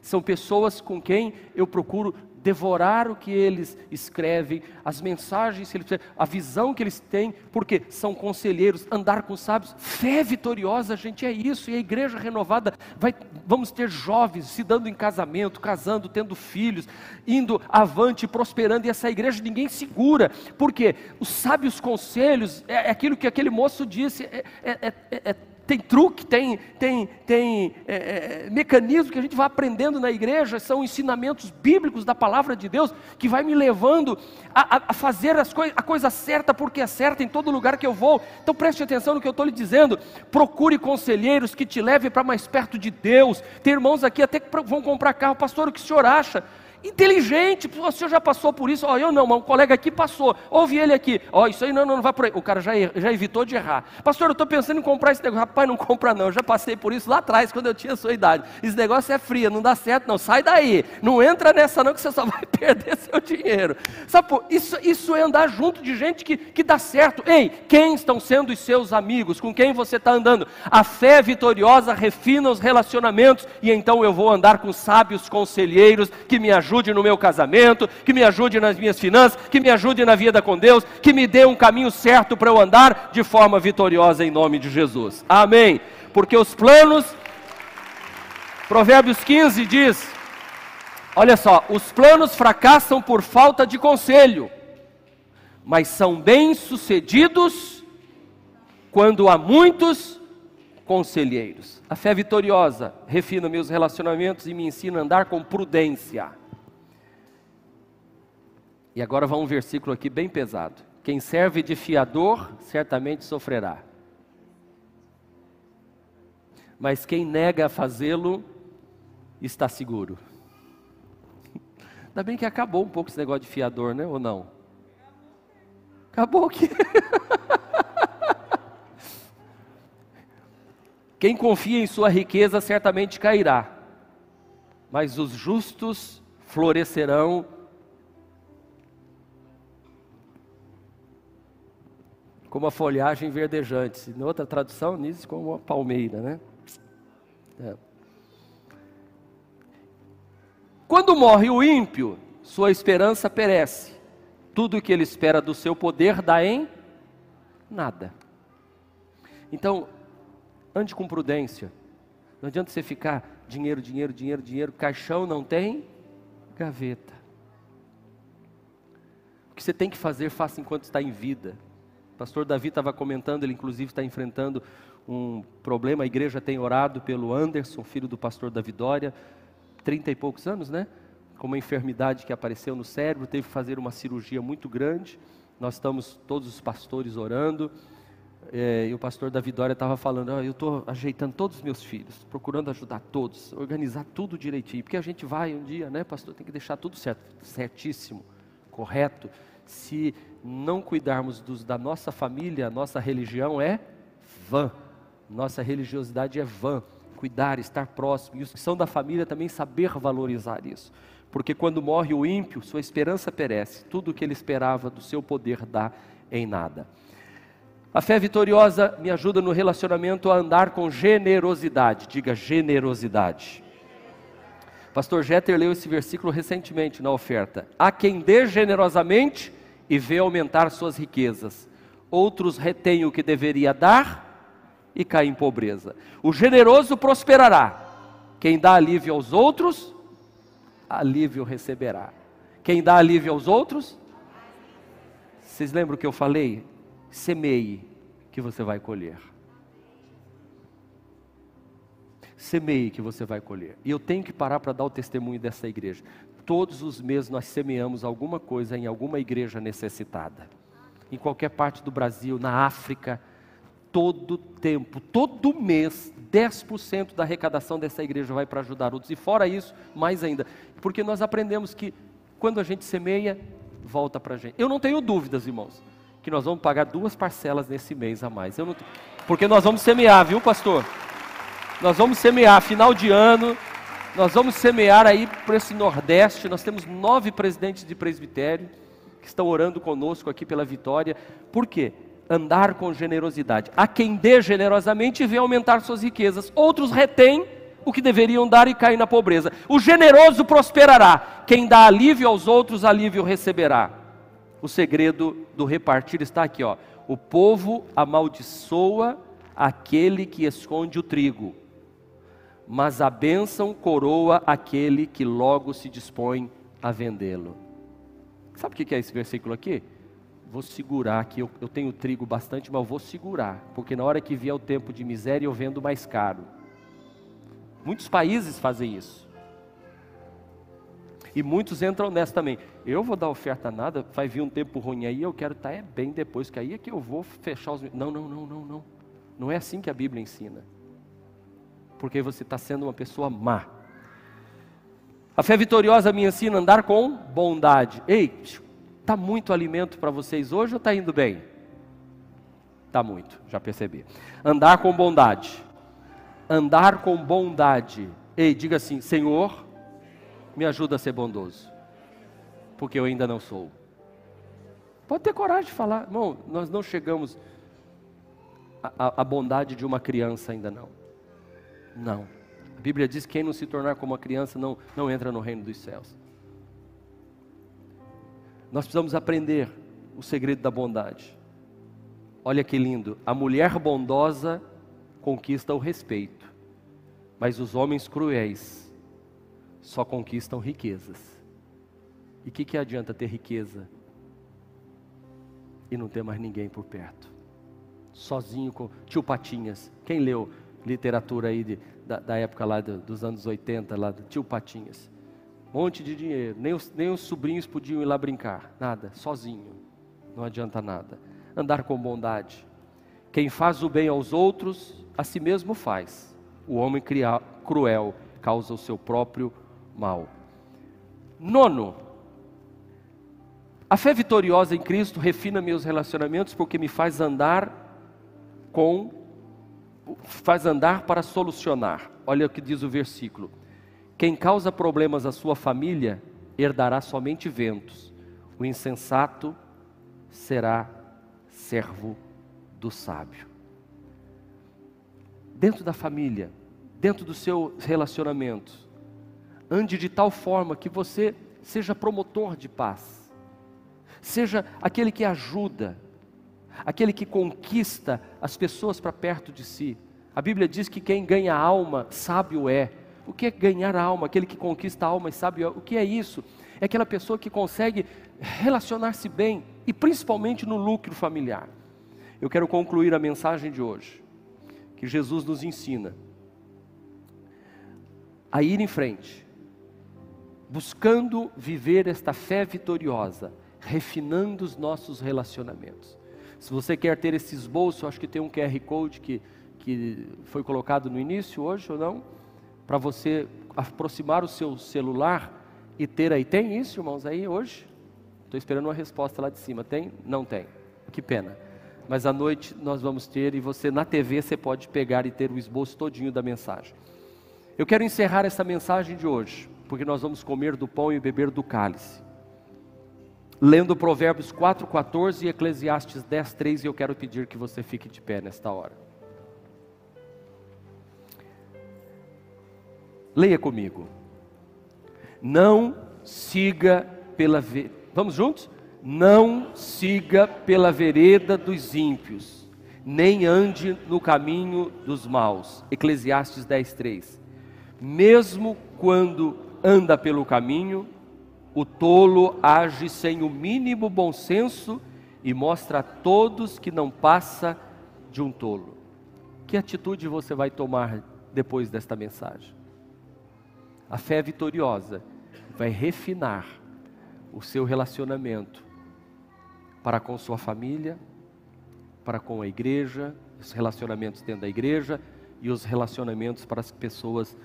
[0.00, 6.00] são pessoas com quem eu procuro devorar o que eles escrevem, as mensagens que eles
[6.16, 11.30] a visão que eles têm, porque são conselheiros, andar com sábios, fé vitoriosa, gente, é
[11.30, 13.14] isso, e a igreja renovada vai,
[13.46, 16.88] vamos ter jovens se dando em casamento, casando, tendo filhos,
[17.26, 23.16] indo avante, prosperando, e essa igreja ninguém segura, porque os sábios conselhos, é, é aquilo
[23.16, 25.36] que aquele moço disse, é, é, é, é
[25.70, 27.94] tem truque, tem, tem, tem é,
[28.46, 32.68] é, mecanismo que a gente vai aprendendo na igreja, são ensinamentos bíblicos da palavra de
[32.68, 34.18] Deus, que vai me levando
[34.52, 37.86] a, a fazer as coi a coisa certa, porque é certa em todo lugar que
[37.86, 38.20] eu vou.
[38.42, 39.96] Então preste atenção no que eu estou lhe dizendo.
[40.32, 43.40] Procure conselheiros que te levem para mais perto de Deus.
[43.62, 46.42] Tem irmãos aqui até que vão comprar carro, pastor, o que o senhor acha?
[46.82, 50.34] Inteligente, o senhor já passou por isso, ó, eu não, mas um colega aqui passou,
[50.50, 52.72] ouve ele aqui, ó, isso aí não, não, não vai por aí, o cara já,
[52.94, 56.14] já evitou de errar, pastor, eu estou pensando em comprar esse negócio, rapaz, não compra
[56.14, 58.76] não, eu já passei por isso lá atrás, quando eu tinha a sua idade, esse
[58.76, 62.10] negócio é frio, não dá certo não, sai daí, não entra nessa não, que você
[62.10, 63.76] só vai perder seu dinheiro,
[64.08, 67.94] sabe, pô, isso, isso é andar junto de gente que, que dá certo, ei, quem
[67.94, 72.58] estão sendo os seus amigos, com quem você está andando, a fé vitoriosa refina os
[72.58, 77.18] relacionamentos, e então eu vou andar com sábios conselheiros, que me ajudam ajude no meu
[77.18, 81.12] casamento, que me ajude nas minhas finanças, que me ajude na vida com Deus, que
[81.12, 85.24] me dê um caminho certo para eu andar de forma vitoriosa em nome de Jesus.
[85.28, 85.80] Amém.
[86.12, 87.04] Porque os planos,
[88.68, 90.08] Provérbios 15 diz:
[91.16, 94.48] olha só, os planos fracassam por falta de conselho,
[95.64, 97.82] mas são bem-sucedidos
[98.92, 100.20] quando há muitos
[100.86, 101.82] conselheiros.
[101.90, 106.39] A fé vitoriosa refina meus relacionamentos e me ensina a andar com prudência.
[108.94, 110.82] E agora vai um versículo aqui bem pesado.
[111.02, 113.82] Quem serve de fiador, certamente sofrerá.
[116.78, 118.44] Mas quem nega fazê-lo,
[119.40, 120.18] está seguro.
[122.08, 124.06] Ainda bem que acabou um pouco esse negócio de fiador, né?
[124.06, 124.48] Ou não?
[126.12, 126.68] Acabou aqui.
[131.20, 133.78] Quem confia em sua riqueza certamente cairá,
[134.90, 137.44] mas os justos florescerão
[142.50, 144.10] como a folhagem verdejante.
[144.10, 146.40] Em outra tradução, nisso como uma palmeira, né?
[147.60, 147.76] É.
[150.88, 153.94] Quando morre o ímpio, sua esperança perece.
[154.52, 156.68] Tudo o que ele espera do seu poder dá em
[157.70, 158.12] nada.
[159.52, 159.88] Então,
[160.74, 161.72] ande com prudência.
[162.42, 165.84] Não adianta você ficar dinheiro, dinheiro, dinheiro, dinheiro, caixão não tem
[166.56, 167.14] gaveta.
[169.52, 171.56] O que você tem que fazer, faça enquanto está em vida.
[172.20, 174.62] Pastor Davi estava comentando, ele inclusive está enfrentando
[175.08, 176.02] um problema.
[176.02, 179.14] A igreja tem orado pelo Anderson, filho do pastor Davi Dória,
[179.82, 180.86] trinta e poucos anos, né?
[181.38, 185.18] Com uma enfermidade que apareceu no cérebro, teve que fazer uma cirurgia muito grande.
[185.58, 187.70] Nós estamos todos os pastores orando.
[188.52, 191.82] É, e o pastor Davi Dória estava falando, oh, eu estou ajeitando todos os meus
[191.82, 196.34] filhos, procurando ajudar todos, organizar tudo direitinho, porque a gente vai um dia, né, pastor,
[196.34, 198.22] tem que deixar tudo certo, certíssimo,
[198.70, 199.30] correto.
[199.70, 203.78] Se não cuidarmos dos, da nossa família, a nossa religião é
[204.48, 204.70] vã,
[205.28, 206.82] nossa religiosidade é vã.
[207.16, 210.90] Cuidar, estar próximo, e os que são da família também saber valorizar isso.
[211.30, 215.22] Porque quando morre o ímpio, sua esperança perece, tudo o que ele esperava do seu
[215.22, 215.92] poder dá
[216.32, 216.86] em nada.
[217.92, 222.06] A fé vitoriosa me ajuda no relacionamento a andar com generosidade.
[222.08, 223.62] Diga generosidade.
[224.94, 227.68] Pastor Jeter leu esse versículo recentemente na oferta.
[227.78, 229.59] Há quem dê generosamente
[229.90, 231.68] e vê aumentar suas riquezas.
[232.10, 235.94] Outros retêm o que deveria dar e caem em pobreza.
[236.22, 237.88] O generoso prosperará.
[238.40, 239.94] Quem dá alívio aos outros,
[240.88, 242.12] alívio receberá.
[242.62, 243.98] Quem dá alívio aos outros,
[245.42, 246.64] vocês lembram o que eu falei?
[247.10, 247.84] semeie
[248.30, 249.18] que você vai colher.
[252.36, 253.76] Semeie que você vai colher.
[253.84, 256.02] E eu tenho que parar para dar o testemunho dessa igreja.
[256.50, 260.48] Todos os meses nós semeamos alguma coisa em alguma igreja necessitada.
[261.12, 263.20] Em qualquer parte do Brasil, na África,
[263.92, 269.12] todo tempo, todo mês, 10% da arrecadação dessa igreja vai para ajudar outros.
[269.12, 270.44] E fora isso, mais ainda.
[270.80, 271.94] Porque nós aprendemos que
[272.36, 273.38] quando a gente semeia,
[273.84, 274.56] volta para a gente.
[274.58, 275.80] Eu não tenho dúvidas, irmãos
[276.20, 278.58] que nós vamos pagar duas parcelas nesse mês a mais.
[278.58, 278.74] Não...
[279.24, 280.84] Porque nós vamos semear, viu, pastor?
[281.80, 283.56] Nós vamos semear, final de ano,
[284.14, 286.48] nós vamos semear aí para esse Nordeste.
[286.48, 288.68] Nós temos nove presidentes de presbitério
[289.20, 291.16] que estão orando conosco aqui pela vitória.
[291.52, 291.92] Por quê?
[292.28, 293.70] Andar com generosidade.
[293.76, 296.52] A quem dê generosamente vê aumentar suas riquezas.
[296.54, 297.44] Outros retêm
[297.84, 299.52] o que deveriam dar e caem na pobreza.
[299.68, 301.44] O generoso prosperará.
[301.46, 304.00] Quem dá alívio aos outros, alívio receberá
[304.62, 306.76] o segredo do repartir está aqui, ó.
[307.08, 309.18] O povo amaldiçoa
[309.56, 311.54] aquele que esconde o trigo,
[312.72, 316.48] mas a bênção coroa aquele que logo se dispõe
[316.80, 317.56] a vendê-lo.
[318.54, 319.82] Sabe o que é esse versículo aqui?
[320.52, 324.20] Vou segurar aqui, eu, eu tenho trigo bastante, mas eu vou segurar, porque na hora
[324.20, 326.44] que vier o tempo de miséria eu vendo mais caro.
[327.84, 329.28] Muitos países fazem isso.
[331.34, 332.56] E muitos entram nessa também.
[332.86, 335.82] Eu vou dar oferta nada, vai vir um tempo ruim aí, eu quero estar é
[335.82, 337.82] bem depois, que aí é que eu vou fechar os.
[337.92, 338.84] Não, não, não, não, não.
[339.36, 340.64] Não é assim que a Bíblia ensina.
[342.00, 343.66] Porque você está sendo uma pessoa má.
[345.36, 348.02] A fé vitoriosa me ensina a andar com bondade.
[348.08, 348.40] Ei,
[349.00, 351.42] está muito alimento para vocês hoje ou está indo bem?
[352.86, 354.04] Está muito, já percebi.
[354.44, 355.62] Andar com bondade.
[356.48, 358.08] Andar com bondade.
[358.36, 359.64] Ei, diga assim: Senhor,
[360.56, 361.70] me ajuda a ser bondoso,
[362.76, 363.70] porque eu ainda não sou.
[365.06, 367.38] Pode ter coragem de falar, irmão, nós não chegamos
[368.98, 370.99] à, bondade de uma criança ainda não.
[372.00, 372.26] Não.
[372.76, 375.38] A Bíblia diz que quem não se tornar como uma criança não, não entra no
[375.38, 376.16] reino dos céus.
[378.72, 379.68] Nós precisamos aprender
[380.16, 381.36] o segredo da bondade.
[382.42, 384.62] Olha que lindo, a mulher bondosa
[385.20, 386.50] conquista o respeito,
[387.38, 388.90] mas os homens cruéis
[389.82, 391.38] só conquistam riquezas.
[392.44, 393.86] E o que, que adianta ter riqueza
[395.90, 397.30] e não ter mais ninguém por perto?
[398.12, 399.92] Sozinho com tio Patinhas.
[400.04, 400.50] Quem leu
[400.84, 405.10] literatura aí de, da, da, época lá do, dos anos 80, lá do tio Patinhas?
[405.72, 409.72] Monte de dinheiro, nem os, nem os sobrinhos podiam ir lá brincar, nada, sozinho,
[410.36, 411.18] não adianta nada.
[411.56, 412.66] Andar com bondade.
[413.30, 416.36] Quem faz o bem aos outros, a si mesmo faz.
[416.66, 417.02] O homem
[417.64, 419.52] cruel causa o seu próprio
[419.96, 420.28] mal.
[421.38, 421.94] Nono,
[423.88, 427.90] a fé vitoriosa em Cristo refina meus relacionamentos porque me faz andar
[428.72, 429.19] com
[430.22, 432.10] faz andar para solucionar.
[432.26, 433.50] Olha o que diz o versículo.
[434.16, 436.22] Quem causa problemas à sua família
[436.58, 438.12] herdará somente ventos.
[438.58, 439.56] O insensato
[440.30, 440.88] será
[441.48, 442.16] servo
[442.78, 443.46] do sábio.
[445.54, 446.50] Dentro da família,
[446.98, 448.72] dentro do seu relacionamento.
[449.70, 453.30] Ande de tal forma que você seja promotor de paz,
[454.20, 455.96] seja aquele que ajuda,
[456.84, 459.96] aquele que conquista as pessoas para perto de si.
[460.34, 462.92] A Bíblia diz que quem ganha alma, sábio é.
[463.26, 464.26] O que é ganhar a alma?
[464.26, 466.42] Aquele que conquista a alma e sabe o que é isso?
[466.80, 468.06] É aquela pessoa que consegue
[468.40, 471.68] relacionar-se bem e principalmente no lucro familiar.
[472.40, 474.22] Eu quero concluir a mensagem de hoje,
[474.96, 476.14] que Jesus nos ensina
[478.50, 479.46] a ir em frente,
[480.68, 486.19] buscando viver esta fé vitoriosa, refinando os nossos relacionamentos.
[486.60, 489.40] Se você quer ter esse esboço, acho que tem um QR Code que,
[489.78, 492.22] que foi colocado no início hoje ou não,
[492.86, 495.50] para você aproximar o seu celular
[495.98, 496.44] e ter aí.
[496.44, 497.88] Tem isso, irmãos, aí hoje?
[498.44, 499.82] Estou esperando uma resposta lá de cima.
[499.82, 500.12] Tem?
[500.24, 500.66] Não tem.
[501.10, 501.56] Que pena.
[502.06, 505.50] Mas à noite nós vamos ter e você na TV você pode pegar e ter
[505.50, 506.94] o esboço todinho da mensagem.
[507.78, 511.50] Eu quero encerrar essa mensagem de hoje, porque nós vamos comer do pão e beber
[511.50, 512.22] do cálice.
[513.60, 518.40] Lendo Provérbios 4:14 e Eclesiastes 10:3, e eu quero pedir que você fique de pé
[518.40, 518.92] nesta hora.
[523.34, 524.08] Leia comigo.
[525.42, 525.94] Não
[526.24, 527.06] siga
[527.36, 527.90] pela ve...
[528.14, 528.68] Vamos juntos?
[529.02, 532.68] Não siga pela vereda dos ímpios,
[533.04, 535.84] nem ande no caminho dos maus.
[535.90, 537.40] Eclesiastes 10:3
[538.00, 541.06] mesmo quando anda pelo caminho,
[541.74, 545.00] o tolo age sem o mínimo bom senso
[545.42, 547.78] e mostra a todos que não passa
[548.30, 548.96] de um tolo.
[549.66, 552.74] Que atitude você vai tomar depois desta mensagem?
[554.08, 555.22] A fé vitoriosa
[555.76, 556.66] vai refinar
[557.52, 558.84] o seu relacionamento
[560.02, 561.18] para com sua família,
[562.24, 565.20] para com a igreja, os relacionamentos dentro da igreja
[565.60, 567.56] e os relacionamentos para as pessoas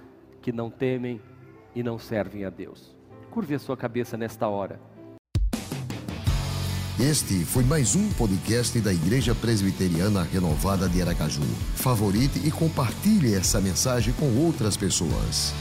[0.42, 1.22] que não temem
[1.74, 2.95] e não servem a Deus.
[3.36, 4.80] Curve a sua cabeça nesta hora.
[6.98, 11.44] Este foi mais um podcast da Igreja Presbiteriana Renovada de Aracaju.
[11.76, 15.54] Favorite e compartilhe essa mensagem com outras pessoas.